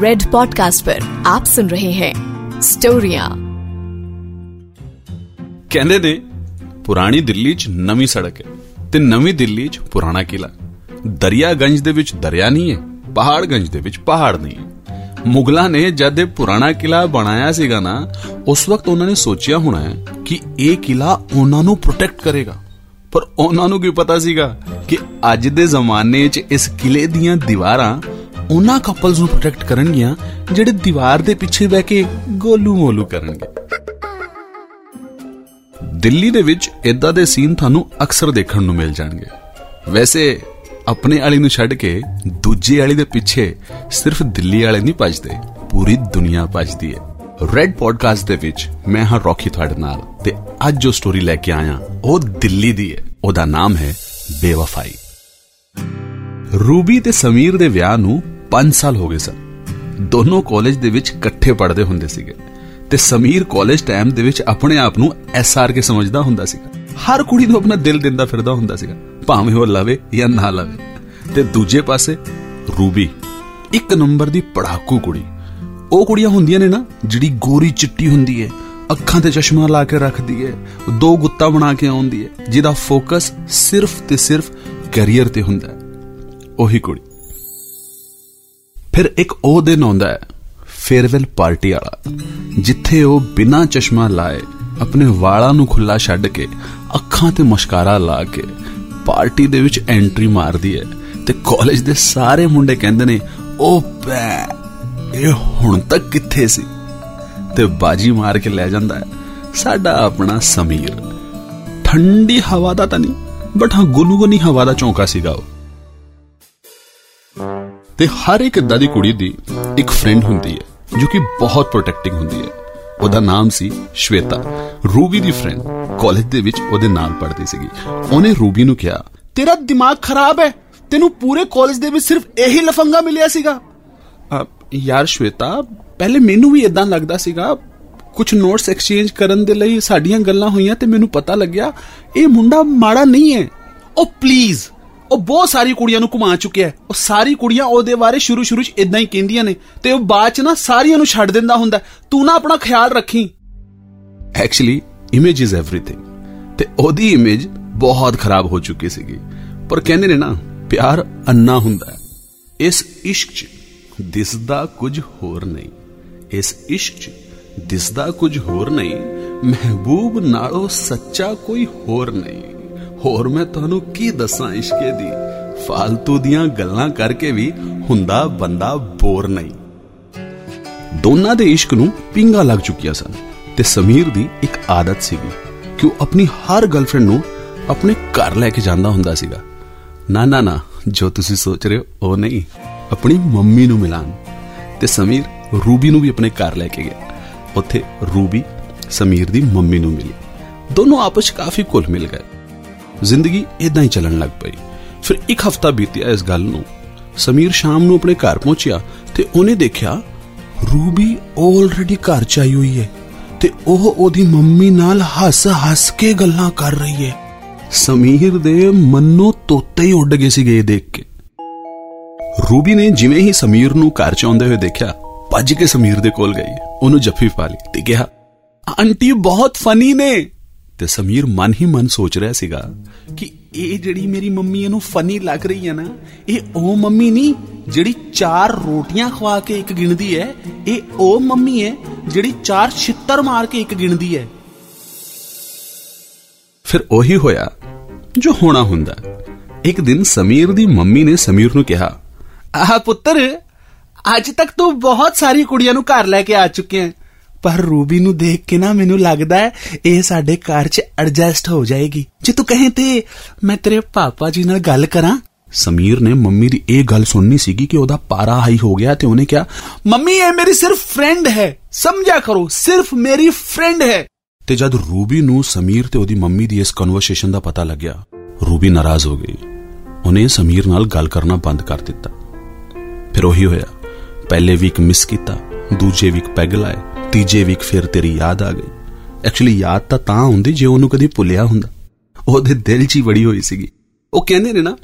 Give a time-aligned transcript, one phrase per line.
[0.00, 2.12] Red podcast पर आप सुन रहे हैं
[2.62, 3.28] स्टोरियां
[5.70, 6.12] ਕਹਿੰਦੇ ਨੇ
[6.84, 8.56] ਪੁਰਾਣੀ ਦਿੱਲੀ 'ਚ ਨਵੀਂ ਸੜਕ ਹੈ
[8.92, 10.48] ਤੇ ਨਵੀਂ ਦਿੱਲੀ 'ਚ ਪੁਰਾਣਾ ਕਿਲਾ
[11.06, 12.78] ਦਰਿਆਗੰਜ ਦੇ ਵਿੱਚ ਦਰਿਆ ਨਹੀਂ ਹੈ
[13.14, 17.96] ਪਹਾੜਗੰਜ ਦੇ ਵਿੱਚ ਪਹਾੜ ਨਹੀਂ ਹੈ ਮੁਗਲਾਂ ਨੇ ਜਦ ਇਹ ਪੁਰਾਣਾ ਕਿਲਾ ਬਣਾਇਆ ਸੀਗਾ ਨਾ
[18.48, 19.94] ਉਸ ਵਕਤ ਉਹਨਾਂ ਨੇ ਸੋਚਿਆ ਹੋਣਾ ਹੈ
[20.26, 22.56] ਕਿ ਇਹ ਕਿਲਾ ਉਹਨਾਂ ਨੂੰ ਪ੍ਰੋਟੈਕਟ ਕਰੇਗਾ
[23.12, 24.54] ਪਰ ਉਹਨਾਂ ਨੂੰ ਕੀ ਪਤਾ ਸੀਗਾ
[24.88, 24.98] ਕਿ
[25.32, 27.98] ਅੱਜ ਦੇ ਜ਼ਮਾਨੇ 'ਚ ਇਸ ਕਿਲੇ ਦੀਆਂ ਦੀਵਾਰਾਂ
[28.51, 30.15] ਉਹਨਾਂ ਕਪਲਸ ਨੂੰ ਪ੍ਰੋਟੈਕਟ ਕਰਨਗੀਆਂ,
[30.53, 33.47] ਜਿਹੜੇ ਦੀਵਾਰ ਦੇ ਪਿੱਛੇ ਬਹਿ ਕੇ ਗੋਲੂ ਮੋਲੂ ਕਰਨਗੇ।
[35.93, 39.25] ਦਿੱਲੀ ਦੇ ਵਿੱਚ ਇਦਾਂ ਦੇ ਸੀਨ ਤੁਹਾਨੂੰ ਅਕਸਰ ਦੇਖਣ ਨੂੰ ਮਿਲ ਜਾਣਗੇ।
[39.89, 40.41] ਵੈਸੇ,
[40.87, 43.55] ਆਪਣੇ ਵਾਲੀ ਨੂੰ ਛੱਡ ਕੇ ਦੂਜੇ ਵਾਲੀ ਦੇ ਪਿੱਛੇ
[43.91, 45.29] ਸਿਰਫ ਦਿੱਲੀ ਵਾਲੇ ਨਹੀਂ ਭੱਜਦੇ,
[45.69, 46.99] ਪੂਰੀ ਦੁਨੀਆ ਭੱਜਦੀ ਹੈ
[47.55, 50.33] ਰੈਡ ਪੋਡਕਾਸਟ ਦੇ ਵਿੱਚ ਮੈਂ ਹਾਂ ਰੌਕੀ ਤੁਹਾਡੇ ਨਾਲ, ਤੇ
[50.67, 53.93] ਅੱਜ ਜੋ ਸਟੋਰੀ ਲੈ ਕੇ ਆਇਆ, ਉਹ ਦਿੱਲੀ ਦੀ ਹੈ ਉਹਦਾ ਨਾਮ ਹੈ
[54.41, 54.93] ਬੇਵਫਾਈ।
[56.53, 59.33] ਰੂਬੀ ਤੇ ਸਮੀਰ ਦੇ ਵਿਆਹ ਨੂੰ 5 ਸਾਲ ਹੋ ਗਏ ਸਨ
[60.01, 62.33] ਦੋਨੋਂ ਕਾਲਜ ਦੇ ਵਿੱਚ ਇਕੱਠੇ ਪੜ੍ਹਦੇ ਹੁੰਦੇ ਸੀਗੇ।
[62.89, 67.23] ਤੇ ਸਮੀਰ ਕਾਲਜ ਟਾਈਮ ਦੇ ਵਿੱਚ ਆਪਣੇ ਆਪ ਨੂੰ ਐਸਆਰ ਕੇ ਸਮਝਦਾ ਹੁੰਦਾ ਸੀਗਾ। ਹਰ
[67.23, 68.95] ਕੁੜੀ ਨੂੰ ਆਪਣਾ ਦਿਲ ਦਿੰਦਾ ਫਿਰਦਾ ਹੁੰਦਾ ਸੀਗਾ,
[69.27, 70.77] ਭਾਵੇਂ ਉਹ ਲਵੇ ਜਾਂ ਨਾ ਲਵੇ।
[71.35, 72.17] ਤੇ ਦੂਜੇ ਪਾਸੇ,
[72.79, 73.09] ਰੂਬੀ,
[73.73, 75.23] ਇੱਕ ਨੰਬਰ ਦੀ ਪੜਾਕੂ ਕੁੜੀ।
[75.91, 78.49] ਉਹ ਕੁੜੀਆਂ ਹੁੰਦੀਆਂ ਨੇ ਨਾ, ਜਿਹੜੀ ਗੋਰੀ ਚਿੱਟੀ ਹੁੰਦੀ ਹੈ
[78.91, 80.51] ਅੱਖਾਂ ਤੇ ਚਸ਼ਮਾ ਲਾ ਕੇ ਰੱਖਦੀ ਹੈ
[80.99, 84.51] ਦੋ ਗੁੱਤਾ ਬਣਾ ਕੇ ਆਉਂਦੀ ਹੈ ਜਿਹਦਾ ਫੋਕਸ ਸਿਰਫ ਤੇ ਸਿਰਫ
[84.91, 85.79] ਕੈਰੀਅਰ ਤੇ ਹੁੰਦਾ ਹੈ
[86.59, 87.01] ਉਹੀ ਕੁੜੀ।
[88.95, 90.19] ਫਿਰ ਇੱਕ ਉਹ ਦਿਨ ਆਉਂਦਾ ਹੈ,
[90.67, 91.91] ਫੇਅਰਵੈਲ ਪਾਰਟੀ ਵਾਲਾ,
[92.59, 94.39] ਜਿੱਥੇ ਉਹ ਬਿਨਾਂ ਚਸ਼ਮਾ ਲਾਏ
[94.81, 96.47] ਆਪਣੇ ਵਾਲਾਂ ਨੂੰ ਖੁੱਲਾ ਛੱਡ ਕੇ
[96.95, 98.43] ਅੱਖਾਂ ਤੇ ਮਸਕਾਰਾ ਲਾ ਕੇ
[99.05, 100.83] ਪਾਰਟੀ ਦੇ ਵਿੱਚ ਐਂਟਰੀ ਮਾਰਦੀ ਹੈ
[101.27, 103.19] ਤੇ ਕਾਲਜ ਦੇ ਸਾਰੇ ਮੁੰਡੇ ਕਹਿੰਦੇ ਨੇ,
[103.59, 104.47] ਉਹ ਪੈ
[105.13, 106.63] ਇਹ ਹੁਣ ਤੱਕ ਕਿੱਥੇ ਸੀ?
[107.55, 109.03] ਤੇ ਬਾਜੀ ਮਾਰ ਕੇ ਲੈ ਜਾਂਦਾ ਹੈ,
[109.55, 110.91] ਸਾਡਾ ਆਪਣਾ ਸਮੀਰ।
[111.83, 113.13] ਠੰਡੀ ਹਵਾ ਦਾ ਤਾਂ ਨਹੀਂ,
[113.57, 115.43] ਬਟ ਹਾਂ ਗੁਨਗੁਨੀ ਹਵਾ ਦਾ ਚੌਂਕਾ ਸੀਗਾ ਉਹ।
[118.01, 119.37] ਤੇ ਹਰ ਇੱਕ ਇਦਾਂ ਦੀ ਕੁੜੀ ਦੀ
[119.77, 122.47] ਇੱਕ ਫਰੈਂਡ ਹੁੰਦੀ ਹੈ ਜੋ ਕਿ ਬਹੁਤ ਪ੍ਰੋਟੈਕਟਿੰਗ ਹੁੰਦੀ ਹੈ।
[123.01, 124.43] ਉਹਦਾ ਨਾਮ ਸੀ ਸ਼ਵੇਤਾ।
[124.95, 125.61] ਰੂਬੀ ਦੀ ਫਰੈਂਡ
[126.01, 127.67] ਕਾਲਜ ਦੇ ਵਿੱਚ ਉਹਦੇ ਨਾਲ ਪੜ੍ਹਦੀ ਸੀਗੀ।
[128.11, 129.03] ਉਹਨੇ ਰੂਬੀ ਨੂੰ ਕਿਹਾ
[129.35, 130.53] ਤੇਰਾ ਦਿਮਾਗ ਖਰਾਬ ਹੈ।
[130.89, 133.61] ਤੈਨੂੰ ਪੂਰੇ ਕਾਲਜ ਦੇ ਵਿੱਚ ਸਿਰਫ ਇਹੀ ਲਫੰਗਾ ਮਿਲਿਆ ਸੀਗਾ।
[134.41, 135.61] ਅ, ਯਾਰ ਸ਼ਵੇਤਾ
[135.99, 137.55] ਪਹਿਲੇ ਮੈਨੂੰ ਵੀ ਇਦਾਂ ਲੱਗਦਾ ਸੀਗਾ।
[138.15, 141.73] ਕੁਝ ਨੋਟਸ ਐਕਸਚੇਂਜ ਕਰਨ ਦੇ ਲਈ ਸਾਡੀਆਂ ਗੱਲਾਂ ਹੋਈਆਂ ਤੇ ਮੈਨੂੰ ਪਤਾ ਲੱਗਿਆ
[142.15, 143.47] ਇਹ ਮੁੰਡਾ ਮਾੜਾ ਨਹੀਂ ਹੈ।
[143.97, 144.61] ਉਹ ਪਲੀਜ਼
[145.11, 148.63] ਉਹ ਬਹੁਤ ਸਾਰੀ ਕੁੜੀਆਂ ਨੂੰ ਘੁਮਾ ਚੁੱਕਿਆ ਹੈ। ਉਹ ਸਾਰੀ ਕੁੜੀਆਂ ਉਹਦੇ ਬਾਰੇ ਸ਼ੁਰੂ ਸ਼ੁਰੂ
[148.63, 151.79] 'ਚ ਇਦਾਂ ਹੀ ਕਹਿੰਦੀਆਂ ਨੇ ਤੇ ਉਹ ਬਾਅਦ 'ਚ ਨਾ ਸਾਰੀਆਂ ਨੂੰ ਛੱਡ ਦਿੰਦਾ ਹੁੰਦਾ
[152.11, 153.29] ਤੂੰ ਨਾ ਆਪਣਾ ਖਿਆਲ ਰੱਖੀ।
[154.35, 154.81] ਐਕਚੁਅਲੀ
[155.13, 155.99] ਇਮੇਜ ਇਜ਼ ਐਵਰੀਥਿੰਗ
[156.57, 159.19] ਤੇ ਉਹਦੀ ਇਮੇਜ ਬਹੁਤ ਖਰਾਬ ਹੋ ਚੁੱਕੀ ਸੀਗੀ।
[159.69, 160.37] ਪਰ ਕਹਿੰਦੇ ਨੇ ਨਾ,
[160.69, 161.97] ਪਿਆਰ ਅੰਨਾ ਹੁੰਦਾ
[162.59, 163.45] ਇਸ ਇਸ਼ਕ 'ਚ
[164.01, 165.69] ਦਿਸਦਾ ਕੁਝ ਹੋਰ ਨਹੀਂ।
[166.31, 167.09] ਇਸ ਇਸ਼ਕ 'ਚ
[167.65, 168.95] ਦਿਸਦਾ ਕੁਝ ਹੋਰ ਨਹੀਂ।
[169.43, 172.60] ਮਹਿਬੂਬ ਨਾਲੋਂ ਸੱਚਾ ਕੋਈ ਹੋਰ ਨਹੀਂ।
[173.05, 175.09] ਹੋਰ ਮੈਂ ਤੁਹਾਨੂੰ ਕੀ ਦੱਸਾਂ ਇਸ਼ਕੇ ਦੀ?
[175.67, 177.53] ਫਾਲਤੂ ਦੀਆਂ ਗੱਲਾਂ ਕਰਕੇ ਵੀ
[177.89, 179.51] ਹੁੰਦਾ ਬੰਦਾ ਬੋਰ ਨਹੀਂ।
[181.03, 183.11] ਦੋਨਾਂ ਦੇ ਇਸ਼ਕ ਨੂੰ ਪਿੰਗਾ ਲੱਗ ਚੁੱਕੀਆਂ ਸਨ
[183.57, 185.29] ਤੇ ਸਮੀਰ ਦੀ ਇੱਕ ਆਦਤ ਸੀਗੀ
[185.77, 187.21] ਕਿ ਉਹ ਆਪਣੀ ਹਰ ਗਰਲਫ੍ਰੈਂਡ ਨੂੰ
[187.69, 189.39] ਆਪਣੇ ਘਰ ਲੈ ਕੇ ਜਾਂਦਾ ਹੁੰਦਾ ਸੀਗਾ।
[190.09, 192.43] ਨਾ ਨਾ ਨਾ, ਜੋ ਤੁਸੀਂ ਸੋਚ ਰਹੇ ਹੋ, ਉਹ ਨਹੀਂ।
[192.91, 194.13] ਆਪਣੀ ਮੰਮੀ ਨੂੰ ਮਿਲਾਨ
[194.79, 195.23] ਤੇ ਸਮੀਰ
[195.65, 197.11] ਰੂਬੀ ਨੂੰ ਵੀ ਆਪਣੇ ਘਰ ਲੈ ਕੇ ਗਿਆ।
[197.55, 197.83] ਉੱਥੇ
[198.15, 198.43] ਰੂਬੀ,
[198.89, 200.13] ਸਮੀਰ ਦੀ ਮੰਮੀ ਨੂੰ ਮਿਲੀ।
[200.71, 202.19] ਦੋਨੋਂ ਆਪਸ 'ਚ ਕਾਫੀ ਘੁਲ ਮਿਲ ਗਏ।
[203.03, 204.51] ਜ਼ਿੰਦਗੀ ਇਦਾਂ ਹੀ ਚੱਲਣ ਲੱਗ ਪਈ।
[205.03, 206.63] ਫਿਰ ਇੱਕ ਹਫਤਾ ਬੀਤਿਆ ਇਸ ਗੱਲ ਨੂੰ।
[207.17, 208.81] ਸਮੀਰ ਸ਼ਾਮ ਨੂੰ ਆਪਣੇ ਘਰ ਪਹੁੰਚਿਆ
[209.15, 210.01] ਤੇ ਉਹਨੇ ਦੇਖਿਆ,
[210.73, 212.89] ਰੂਬੀ ਆਲਰੇਡੀ ਘਰ ਚ ਆਈ ਹੋਈ ਹੈ
[213.39, 217.15] ਤੇ ਉਹ ਉਹਦੀ ਮੰਮੀ ਨਾਲ ਹੱਸ-ਹੱਸ ਕੇ ਗੱਲਾਂ ਕਰ ਰਹੀ ਹੈ।
[217.71, 221.05] ਸਮੀਰ ਦੇ ਮਨੋਂ ਤੋਤੇ ਹੀ ਉੱਡ ਗਏ ਸੀਗੇ ਇਹ ਦੇਖ ਕੇ।
[222.51, 224.93] ਰੂਬੀ ਨੇ ਜਿਵੇਂ ਹੀ ਸਮੀਰ ਨੂੰ ਘਰ ਚ ਆਉਂਦੇ ਹੋਏ ਦੇਖਿਆ,
[225.31, 228.07] ਭੱਜ ਕੇ ਸਮੀਰ ਦੇ ਕੋਲ ਗਈ। ਉਹਨੂੰ ਜੱਫੀ ਪਾ ਲਈ ਤੇ ਕਿਹਾ,
[228.79, 230.25] ਆਂਟੀ ਬਹੁਤ ਫਨੀ ਨੇ।
[230.81, 232.61] ਤੇ ਸਮੀਰ ਮਨ ਹੀ ਮਨ ਸੋਚ ਰਿਹਾ ਸੀਗਾ
[233.17, 235.83] ਕਿ ਇਹ ਜਿਹੜੀ ਮੇਰੀ ਮੰਮੀ ਇਹਨੂੰ ਫਨੀ ਲੱਗ ਰਹੀ ਹੈ ਨਾ,
[236.29, 237.33] ਇਹ ਉਹ ਮੰਮੀ ਨਹੀਂ,
[237.67, 240.33] ਜਿਹੜੀ ਚਾਰ ਰੋਟੀਆਂ ਖਵਾ ਕੇ ਇੱਕ ਗਿਣਦੀ ਹੈ,
[240.67, 241.75] ਇਹ ਉਹ ਮੰਮੀ ਹੈ
[242.07, 244.25] ਜਿਹੜੀ ਚਾਰ ਛਿੱਤਰ ਮਾਰ ਕੇ ਇੱਕ ਗਿਣਦੀ ਹੈ।
[246.65, 247.49] ਫਿਰ ਉਹੀ ਹੋਇਆ
[248.17, 248.95] ਜੋ ਹੋਣਾ ਹੁੰਦਾ।
[249.63, 251.91] ਇੱਕ ਦਿਨ ਸਮੀਰ ਦੀ ਮੰਮੀ ਨੇ ਸਮੀਰ ਨੂੰ ਕਿਹਾ,
[252.55, 253.19] ਆਹ ਪੁੱਤਰ,
[254.17, 256.91] ਅੱਜ ਤੱਕ ਤੂੰ ਬਹੁਤ ਸਾਰੀ ਕੁੜੀਆਂ ਨੂੰ ਘਰ ਲੈ ਕੇ ਆ ਚੁੱਕਿਆ ਹੈ
[257.43, 259.51] ਪਰ ਰੂਬੀ ਨੂੰ ਦੇਖ ਕੇ ਨਾ ਮੈਨੂੰ ਲੱਗਦਾ ਹੈ
[259.85, 263.03] ਇਹ ਸਾਡੇ ਘਰ 'ਚ ਐਡਜਸਟ ਹੋ ਜਾਏਗੀ। ਜੇ ਤੂੰ ਕਹੇ ਤੇ
[263.43, 265.21] ਮੈਂ ਤੇਰੇ ਪਾਪਾ ਜੀ ਨਾਲ ਗੱਲ ਕਰਾਂ।
[265.53, 269.07] ਸਮੀਰ ਨੇ ਮੰਮੀ ਦੀ ਇਹ ਗੱਲ ਸੁਣਨੀ ਸੀਗੀ ਕਿ ਉਹਦਾ ਪਾਰਾ ਹਾਈ ਹੋ ਗਿਆ ਤੇ
[269.07, 269.45] ਉਹਨੇ ਕਿਹਾ,
[269.87, 274.07] ਮੰਮੀ, ਇਹ ਮੇਰੀ ਸਿਰਫ ਫਰੈਂਡ ਹੈ। ਸਮਝਿਆ ਕਰੋ, ਸਿਰਫ ਮੇਰੀ ਫਰੈਂਡ ਹੈ।
[274.47, 278.03] ਤੇ ਜਦ ਰੂਬੀ ਨੂੰ ਸਮੀਰ ਤੇ ਉਹਦੀ ਮੰਮੀ ਦੀ ਇਸ ਕਨਵਰਸੇਸ਼ਨ ਦਾ ਪਤਾ ਲੱਗਿਆ,
[278.49, 279.35] ਰੂਬੀ ਨਾਰਾਜ਼ ਹੋ ਗਈ।
[280.05, 282.09] ਉਹਨੇ ਸਮੀਰ ਨਾਲ ਗੱਲ ਕਰਨਾ ਬੰਦ ਕਰ ਦਿੱਤਾ।
[283.13, 283.87] ਫਿਰ ਉਹੀ ਹੋਇਆ।
[284.29, 285.37] ਪਹਿਲੇ ਵੀਕ ਮਿਸ ਕੀਤਾ,
[285.79, 286.75] ਦੂਜੇ ਵੀਕ ਪੈਗ ਲਾਏ।
[287.11, 288.67] ਤੀਜੇ ਵੀਕ ਫਿਰ ਤੇਰੀ ਯਾਦ ਆ ਗਈ।
[289.25, 291.69] ਐਕਚੁਅਲੀ ਯਾਦ ਤਾਂ ਤਾਂ ਹੁੰਦੀ ਜੇ ਉਹਨੂੰ ਕਦੀ ਭੁੱਲਿਆ ਹੁੰਦਾ।
[292.27, 293.67] ਉਹਦੇ ਦਿਲ 'ਚ ਹੀ ਵੜੀ ਹੋਈ ਸੀਗੀ।
[294.13, 294.77] ਉਹ ਕਹਿੰਦੇ ਨੇ ਨਾ,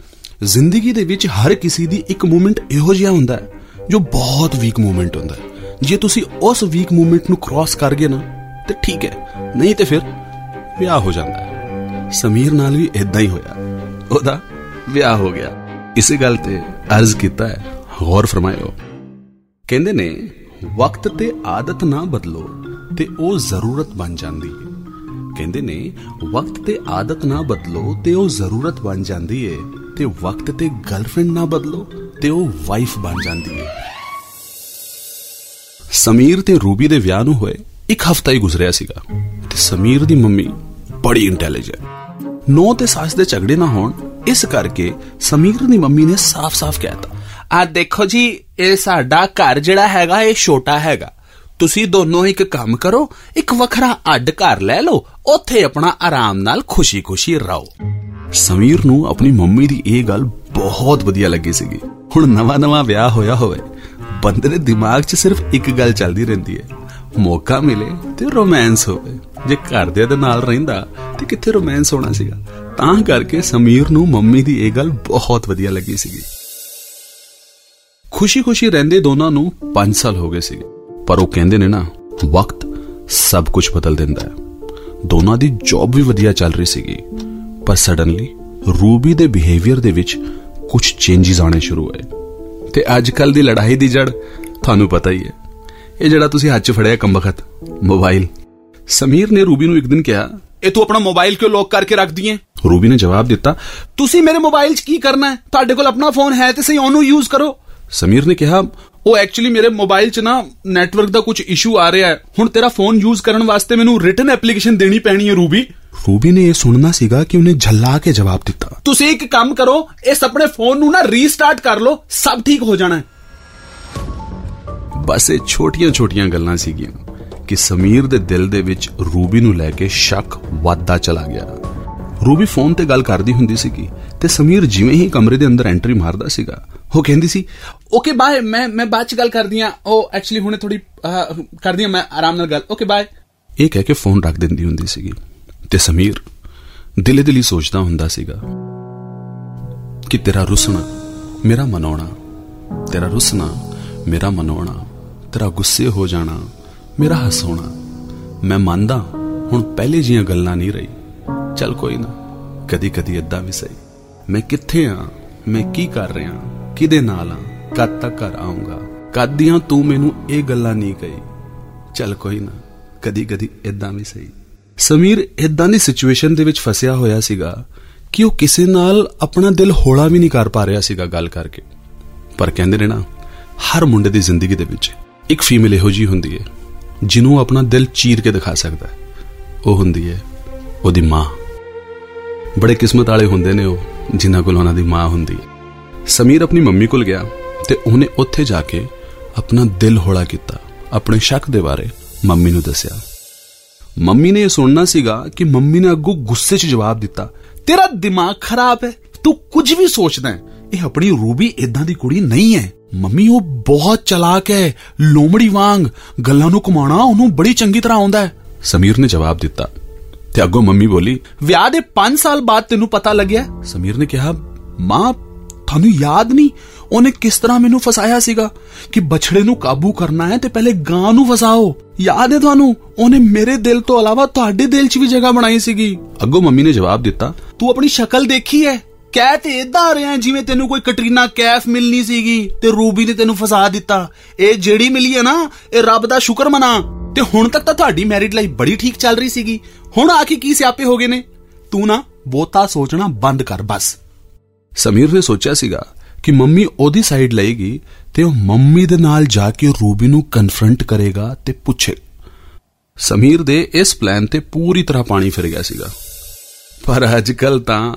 [0.43, 3.51] ਜ਼ਿੰਦਗੀ ਦੇ ਵਿੱਚ ਹਰ ਕਿਸੇ ਦੀ ਇੱਕ ਮੂਮੈਂਟ ਇਹੋ ਜਿਹਾ ਹੁੰਦਾ ਹੈ,
[3.89, 5.39] ਜੋ ਬਹੁਤ ਵੀਕ ਮੂਵਮੈਂਟ ਹੁੰਦਾ ਹੈ।
[5.81, 8.21] ਜੇ ਤੁਸੀਂ ਉਸ ਵੀਕ ਮੂਵਮੈਂਟ ਨੂੰ ਕ੍ਰਾਸ ਕਰ ਗਏ ਨਾ,
[8.67, 9.99] ਤੇ ਠੀਕ ਹੈ, ਨਹੀਂ ਤੇ ਫਿਰ
[10.79, 13.55] ਵਿਆਹ ਹੋ ਜਾਂਦਾ ਹੈ। ਸਮੀਰ ਨਾਲ ਵੀ ਇਦਾਂ ਹੀ ਹੋਇਆ।
[14.11, 14.41] ਉਹਦਾ
[14.89, 16.59] ਵਿਆਹ ਹੋ ਗਿਆ। ਇਸੇ ਗੱਲ ਤੇ
[16.97, 17.65] ਅਰਜ਼ ਕੀਤਾ ਹੈ,
[17.99, 18.73] ਗੌਰ ਫਰਮਾਇਓ।
[19.67, 20.29] ਕਹਿੰਦੇ ਨੇ
[20.65, 22.49] ਵਕਤ ਤੇ ਆਦਤ ਨਾ ਬਦਲੋ
[22.97, 24.65] ਤੇ ਉਹ ਜ਼ਰੂਰਤ ਬਣ ਜਾਂਦੀ ਹੈ
[25.37, 25.91] ਕਹਿੰਦੇ ਨੇ,
[26.31, 29.57] ਵਕਤ ਤੇ ਆਦਤ ਨਾ ਬਦਲੋ ਤੇ ਉਹ ਜ਼ਰੂਰਤ ਬਣ ਜਾਂਦੀ ਏ
[29.97, 31.87] ਤੇ ਵਕਤ ਤੇ ਗਰਲਫ੍ਰੈਂਡ ਨਾ ਬਦਲੋ
[32.21, 33.65] ਤੇ ਉਹ ਵਾਈਫ ਬਣ ਜਾਂਦੀ ਏ।
[35.91, 37.55] ਸਮੀਰ ਤੇ ਰੂਬੀ ਦੇ ਵਿਆਹ ਨੂੰ ਹੋਏ
[37.89, 39.01] ਇੱਕ ਹਫਤਾ ਹੀ ਗੁਜ਼ਰਿਆ ਸੀਗਾ
[39.51, 40.47] ਤੇ ਸਮੀਰ ਦੀ ਮੰਮੀ
[41.03, 43.91] ਬੜੀ ਇੰਟੈਲੀਜੈਂਟ ਨੋ ਤੇ ਸੱਸ ਦੇ ਝਗੜੇ ਨਾ ਹੋਣ,
[44.27, 47.09] ਇਸ ਕਰਕੇ ਸਮੀਰ ਦੀ ਮੰਮੀ ਨੇ ਸਾਫ਼-ਸਾਫ਼ ਕਹਿਤਾ
[47.53, 51.11] ਆ ਦੇਖੋ ਜੀ, ਇਹ ਸਾਡਾ ਘਰ ਜਿਹੜਾ ਹੈਗਾ, ਇਹ ਛੋਟਾ ਹੈਗਾ।
[51.59, 56.61] ਤੁਸੀਂ ਦੋਨੋਂ ਇੱਕ ਕੰਮ ਕਰੋ, ਇੱਕ ਵੱਖਰਾ ਅੱਡ ਘਰ ਲੈ ਲਓ, ਉੱਥੇ ਆਪਣਾ ਆਰਾਮ ਨਾਲ
[56.67, 57.65] ਖੁਸ਼ੀ-ਖੁਸ਼ੀ ਰਹੋ।
[58.33, 60.23] ਸਮੀਰ ਨੂੰ ਆਪਣੀ ਮੰਮੀ ਦੀ ਇਹ ਗੱਲ
[60.53, 61.79] ਬਹੁਤ ਵਧੀਆ ਲੱਗੀ ਸੀਗੀ।
[62.15, 63.59] ਹੁਣ ਨਵਾਂ-ਨਵਾਂ ਵਿਆਹ ਹੋਇਆ ਹੋਵੇ,
[64.23, 66.63] ਬੰਦੇ ਦੇ ਦਿਮਾਗ 'ਚ ਸਿਰਫ ਇੱਕ ਗੱਲ ਚੱਲਦੀ ਰਹਿੰਦੀ ਹੈ,
[67.17, 70.87] ਮੌਕਾ ਮਿਲੇ ਤੇ ਰੋਮਾਂਸ ਹੋਵੇ। ਜੇ ਘਰਦਿਆਂ ਦੇ ਨਾਲ ਰਹਿੰਦਾ
[71.19, 72.37] ਤੇ ਕਿੱਥੇ ਰੋਮਾਂਸ ਹੋਣਾ ਸੀਗਾ?
[72.77, 76.21] ਤਾਂ ਕਰਕੇ ਸਮੀਰ ਨੂੰ ਮੰਮੀ ਦੀ ਇਹ ਗੱਲ ਬਹੁਤ ਵਧੀਆ ਲੱਗੀ ਸੀਗੀ।
[78.17, 80.63] ਖੁਸ਼ੀ-ਖੁਸ਼ੀ ਰਹਿੰਦੇ ਦੋਨਾਂ ਨੂੰ 5 ਸਾਲ ਹੋ ਗਏ ਸੀਗੇ।
[81.07, 81.85] ਪਰ ਉਹ ਕਹਿੰਦੇ ਨੇ ਨਾ,
[82.25, 82.77] ਵਕਤ
[83.09, 84.31] ਸਭ ਕੁਝ ਬਦਲ ਦਿੰਦਾ ਹੈ।
[85.05, 86.97] ਦੋਨਾਂ ਦੀ ਜੌਬ ਵੀ ਵਧੀਆ ਚੱਲ ਰਹੀ ਸੀਗੀ।
[87.65, 88.27] ਪਰ ਸਡਨਲੀ
[88.81, 90.17] ਰੂਬੀ ਦੇ ਬਿਹੇਵੀਅਰ ਦੇ ਵਿੱਚ
[90.69, 92.01] ਕੁਝ ਚੇਂਜਸ ਆਣੇ ਸ਼ੁਰੂ ਹੋਏ।
[92.73, 94.09] ਤੇ ਅੱਜ ਕੱਲ ਦੀ ਲੜਾਈ ਦੀ ਜੜ
[94.63, 95.33] ਤੁਹਾਨੂੰ ਪਤਾ ਹੀ ਹੈ।
[96.01, 97.35] ਇਹ ਜਿਹੜਾ ਤੁਸੀਂ ਹੱਥ 'ਚ ਫੜਿਆ ਕੰਬਖਤ
[97.83, 98.27] ਮੋਬਾਈਲ
[98.87, 100.29] ਸਮੀਰ ਨੇ ਰੂਬੀ ਨੂੰ ਇੱਕ ਦਿਨ ਕਿਹਾ,
[100.63, 102.37] ਇਹ ਤੂੰ ਆਪਣਾ ਮੋਬਾਈਲ ਕਿਉਂ ਲੌਕ ਕਰਕੇ ਰੱਖਦੀ ਹੈ
[102.69, 103.55] ਰੂਬੀ ਨੇ ਜਵਾਬ ਦਿੱਤਾ,
[103.97, 105.35] ਤੁਸੀਂ ਮੇਰੇ ਮੋਬਾਈਲ 'ਚ ਕੀ ਕਰਨਾ ਹੈ?
[105.35, 107.57] ਤੁਹਾਡੇ ਕੋਲ ਆਪਣਾ ਫੋਨ ਹੈ ਤੇ ਸਹੀ ਉਹਨੂੰ ਯੂਜ਼ ਕਰੋ।
[107.91, 108.63] ਸਮੀਰ ਨੇ ਕਿਹਾ
[109.07, 112.67] ਉਹ ਐਕਚੁਅਲੀ ਮੇਰੇ ਮੋਬਾਈਲ 'ਚ ਨਾ ਨੈਟਵਰਕ ਦਾ ਕੁਝ ਇਸ਼ੂ ਆ ਰਿਹਾ ਹੈ। ਹੁਣ ਤੇਰਾ
[112.67, 115.61] ਫੋਨ ਯੂਜ਼ ਕਰਨ ਵਾਸਤੇ ਮੈਨੂੰ ਰਿਟਨ ਐਪਲੀਕੇਸ਼ਨ ਦੇਣੀ ਪੈਣੀ ਹੈ ਰੂਬੀ।
[116.07, 119.89] ਰੂਬੀ ਨੇ ਇਹ ਸੁਣਨਾ ਸੀਗਾ ਕਿ ਉਹਨੇ ਝੱਲਾ ਕੇ ਜਵਾਬ ਦਿੱਤਾ। ਤੁਸੀਂ ਇੱਕ ਕੰਮ ਕਰੋ
[120.05, 123.03] ਇਸ ਆਪਣੇ ਫੋਨ ਨੂੰ ਨਾ ਰੀਸਟਾਰਟ ਕਰ ਲਓ ਸਭ ਠੀਕ ਹੋ ਜਾਣਾ ਹੈ।
[124.97, 126.91] ਬਸ ਇਹ ਛੋਟੀਆਂ-ਛੋਟੀਆਂ ਗੱਲਾਂ ਸੀਗੀਆਂ
[127.47, 131.45] ਕਿ ਸਮੀਰ ਦੇ ਦਿਲ ਦੇ ਵਿੱਚ ਰੂਬੀ ਨੂੰ ਲੈ ਕੇ ਸ਼ੱਕ ਵੱਧਦਾ ਚਲਾ ਗਿਆ।
[132.25, 133.89] ਰੂਬੀ ਫੋਨ ਤੇ ਗੱਲ ਕਰਦੀ ਹੁੰਦੀ ਸੀਗੀ
[134.21, 137.43] ਤੇ ਸਮੀਰ ਜਿਵੇਂ ਹੀ ਕਮਰੇ ਦੇ ਅੰਦਰ ਐਂਟਰੀ ਮਾਰਦਾ ਸੀਗਾ ਉਹ ਕਹਿੰਦੀ ਸੀ
[137.93, 140.79] ਓਕੇ ਬਾਏ ਮੈਂ ਮੈਂ ਬਾਅਦ ਚ ਗੱਲ ਕਰਦੀ ਆ ਉਹ ਐਕਚੁਅਲੀ ਹੁਣੇ ਥੋੜੀ
[141.63, 143.05] ਕਰਦੀ ਆ ਮੈਂ ਆਰਾਮ ਨਾਲ ਗੱਲ। ਓਕੇ ਬਾਏ
[143.59, 145.11] ਇਹ ਕਹਿ ਕੇ ਫੋਨ ਰੱਖ ਦਿੰਦੀ ਹੁੰਦੀ ਸੀਗੀ
[145.71, 146.21] ਤੇ ਸਮੀਰ
[146.99, 148.41] ਦਿਲੇ ਦਿਲੀ ਸੋਚਦਾ ਹੁੰਦਾ ਸੀਗਾ
[150.09, 150.81] ਕਿ ਤੇਰਾ ਰੁਸਣਾ
[151.45, 152.07] ਮੇਰਾ ਮਨਾਉਣਾ,
[152.91, 153.47] ਤੇਰਾ ਰੁਸਣਾ
[154.07, 154.75] ਮੇਰਾ ਮਨਾਉਣਾ,
[155.33, 156.39] ਤੇਰਾ ਗੁੱਸੇ ਹੋ ਜਾਣਾ,
[156.99, 157.73] ਮੇਰਾ ਹਸਾਉਣਾ
[158.43, 158.97] ਮੈਂ ਮੰਨਦਾ
[159.51, 160.87] ਹੁਣ ਪਹਿਲੇ ਜੀਆਂ ਗੱਲਾਂ ਨਹੀਂ ਰਹੀ।
[161.57, 162.13] ਚੱਲ ਕੋਈ ਨਾ
[162.71, 163.75] ਕਦੀ ਕਦੀ ਇਦਾਂ ਵੀ ਸਹੀ।
[164.29, 165.05] ਮੈਂ ਕਿੱਥੇ ਆ?
[165.47, 166.33] ਮੈਂ ਕੀ ਕਰ ਰਿਹਾ?
[166.77, 167.35] ਕਿਹਦੇ ਨਾਲ ਆ?
[167.75, 168.81] ਕਦ ਤੱਕ ਘਰ ਆਉਂਗਾ
[169.13, 171.17] ਕਦ ਦੀਆਂ ਤੂੰ ਮੈਨੂੰ ਇਹ ਗੱਲਾਂ ਨਹੀਂ ਕਹੀ।
[171.95, 172.51] ਚੱਲ ਕੋਈ ਨਾ
[173.01, 174.27] ਕਦੀ ਕਦੀ ਇਦਾਂ ਵੀ ਸਹੀ।
[174.77, 177.65] ਸਮੀਰ ਇਦਾਂ ਦੀ ਸਿਚੁਏਸ਼ਨ ਦੇ ਵਿੱਚ ਫਸਿਆ ਹੋਇਆ ਸੀਗਾ
[178.13, 181.61] ਕਿ ਉਹ ਕਿਸੇ ਨਾਲ ਆਪਣਾ ਦਿਲ ਹੌਲਾ ਵੀ ਨਹੀਂ ਕਰ ਪਾ ਰਿਹਾ ਸੀਗਾ ਗੱਲ ਕਰਕੇ।
[182.37, 183.03] ਪਰ ਕਹਿੰਦੇ ਨੇ ਨਾ,
[183.57, 184.91] ਹਰ ਮੁੰਡੇ ਦੀ ਜ਼ਿੰਦਗੀ ਦੇ ਵਿੱਚ
[185.29, 186.45] ਇੱਕ ਫੀਮੇਲ ਇਹੋ ਜੀ ਹੁੰਦੀ ਹੈ,
[187.03, 188.93] ਜਿਹਨੂੰ ਆਪਣਾ ਦਿਲ ਚੀਰ ਕੇ ਦਿਖਾ ਸਕਦਾ ਹੈ।
[189.65, 190.21] ਉਹ ਹੁੰਦੀ ਹੈ
[190.83, 191.25] ਉਹਦੀ ਮਾਂ।
[192.59, 193.77] ਬੜੇ ਕਿਸਮਤ ਵਾਲੇ ਹੁੰਦੇ ਨੇ ਉਹ,
[194.15, 195.56] ਜਿਨ੍ਹਾਂ ਕੋਲ ਉਹਨਾਂ ਦੀ ਮਾਂ ਹੁੰਦੀ ਹੈ।
[196.07, 197.23] ਸਮੀਰ ਆਪਣੀ ਮੰਮੀ ਕੋਲ ਗਿਆ
[197.69, 198.85] ਤੇ ਉਹਨੇ ਉੱਥੇ ਜਾ ਕੇ
[199.37, 200.59] ਆਪਣਾ ਦਿਲ ਹੌਲਾ ਕੀਤਾ,
[200.93, 201.87] ਆਪਣੇ ਸ਼ੱਕ ਦੇ ਬਾਰੇ
[202.25, 202.99] ਮੰਮੀ ਨੂੰ ਦੱਸਿਆ।
[203.99, 207.29] ਮੰਮੀ ਨੇ ਇਹ ਸੁਣਨਾ ਸੀਗਾ ਕਿ ਮੰਮੀ ਨੇ ਅੱਗੋਂ ਗੁੱਸੇ 'ਚ ਜਵਾਬ ਦਿੱਤਾ,
[207.67, 208.91] ਤੇਰਾ ਦਿਮਾਗ ਖਰਾਬ ਹੈ,
[209.23, 210.41] ਤੂੰ ਕੁਝ ਵੀ ਸੋਚਦਾ ਹੈ,
[210.73, 215.85] ਇਹ ਆਪਣੀ ਰੂਬੀ ਇਦਾਂ ਦੀ ਕੁੜੀ ਨਹੀਂ ਹੈ। ਮੰਮੀ ਉਹ ਬਹੁਤ ਚਲਾਕ ਹੈ, ਲੋਮੜੀ ਵਾਂਗ,
[216.21, 218.31] ਗੱਲਾਂ ਨੂੰ ਕਮਾਉਣਾ ਉਹਨੂੰ ਬੜੀ ਚੰਗੀ ਤਰ੍ਹਾਂ ਆਉਂਦਾ ਹੈ।
[218.63, 219.69] ਸਮੀਰ ਨੇ ਜਵਾਬ ਦਿੱਤਾ
[220.33, 223.45] ਤੇ ਅੱਗੋਂ ਮੰਮੀ ਬੋਲੀ, ਵਿਆਹ ਦੇ 5 ਸਾਲ ਬਾਅਦ ਤੈਨੂੰ ਪਤਾ ਲੱਗਿਆ?
[223.63, 224.33] ਸਮੀਰ ਨੇ ਕਿਹਾ,
[224.79, 225.13] ਮਾਂ
[225.67, 226.49] ਤੁਹਾਨੂੰ ਯਾਦ ਨਹੀਂ?
[226.91, 228.51] ਉਹਨੇ ਕਿਸ ਤਰ੍ਹਾਂ ਮੈਨੂੰ ਫਸਾਇਆ ਸੀਗਾ?
[228.91, 232.75] ਕਿ ਬਛੜੇ ਨੂੰ ਕਾਬੂ ਕਰਨਾ ਹੈ ਤੇ ਪਹਿਲੇ ਗਾਂ ਨੂੰ ਫਸਾਓ। ਯਾਦ ਹੈ ਤੁਹਾਨੂੰ?
[232.99, 236.73] ਉਹਨੇ ਮੇਰੇ ਦਿਲ ਤੋਂ ਇਲਾਵਾ ਤੁਹਾਡੇ ਦਿਲ 'ਚ ਵੀ ਜਗ੍ਹਾ ਬਣਾਈ ਸੀਗੀ। ਅੱਗੋਂ ਮੰਮੀ ਨੇ
[236.73, 238.81] ਜਵਾਬ ਦਿੱਤਾ। ਤੂੰ ਆਪਣੀ ਸ਼ਕਲ ਦੇਖੀ ਹੈ?
[239.13, 243.35] ਕਹਿ ਤੇ ਇਦਾਂ ਰਿਹਾ ਜਿਵੇਂ ਤੈਨੂੰ ਕੋਈ ਕਟਰੀਨਾ ਕੈਫ ਮਿਲਣੀ ਸੀਗੀ ਤੇ ਰੂਬੀ ਨੇ ਤੈਨੂੰ
[243.35, 244.09] ਫਸਾ ਦਿੱਤਾ।
[244.39, 246.79] ਇਹ ਜਿਹੜੀ ਮਿਲੀ ਹੈ ਨਾ ਇਹ ਰੱਬ ਦਾ ਸ਼ੁਕਰ ਮਨਾ।
[247.15, 249.59] ਤੇ ਹੁਣ ਤੱਕ ਤਾਂ ਤੁਹਾਡੀ ਮੈਰਿਡ ਲਾਈਫ ਬੜੀ ਠੀਕ ਚੱਲ ਰਹੀ ਸੀਗੀ।
[249.97, 251.23] ਹੁਣ ਆ ਕੇ ਕੀ ਸਿਆਪੇ ਹੋ ਗਏ ਨੇ?
[251.71, 253.97] ਤੂੰ ਨਾ ਬਹੁਤਾ ਸੋਚਣਾ ਬੰਦ ਕਰ ਬਸ।
[254.77, 255.85] ਸਮੀਰ ਨੇ ਸੋਚਿਆ ਸੀਗਾ
[256.23, 257.79] ਕਿ ਮੰਮੀ ਉਹਦੀ ਸਾਈਡ ਲਏਗੀ
[258.13, 261.95] ਤੇ ਉਹ ਮੰਮੀ ਦੇ ਨਾਲ ਜਾ ਕੇ ਰੂਬੀ ਨੂੰ ਕਨਫਰੰਟ ਕਰੇਗਾ ਤੇ ਪੁੱਛੇ।
[262.97, 265.85] ਸਮੀਰ ਦੇ ਇਸ ਪਲਾਨ ਤੇ ਪੂਰੀ ਤਰ੍ਹਾਂ ਪਾਣੀ ਫਿਰ ਗਿਆ ਸੀਗਾ।
[266.85, 267.93] ਪਰ ਅੱਜ ਕੱਲ ਤਾਂ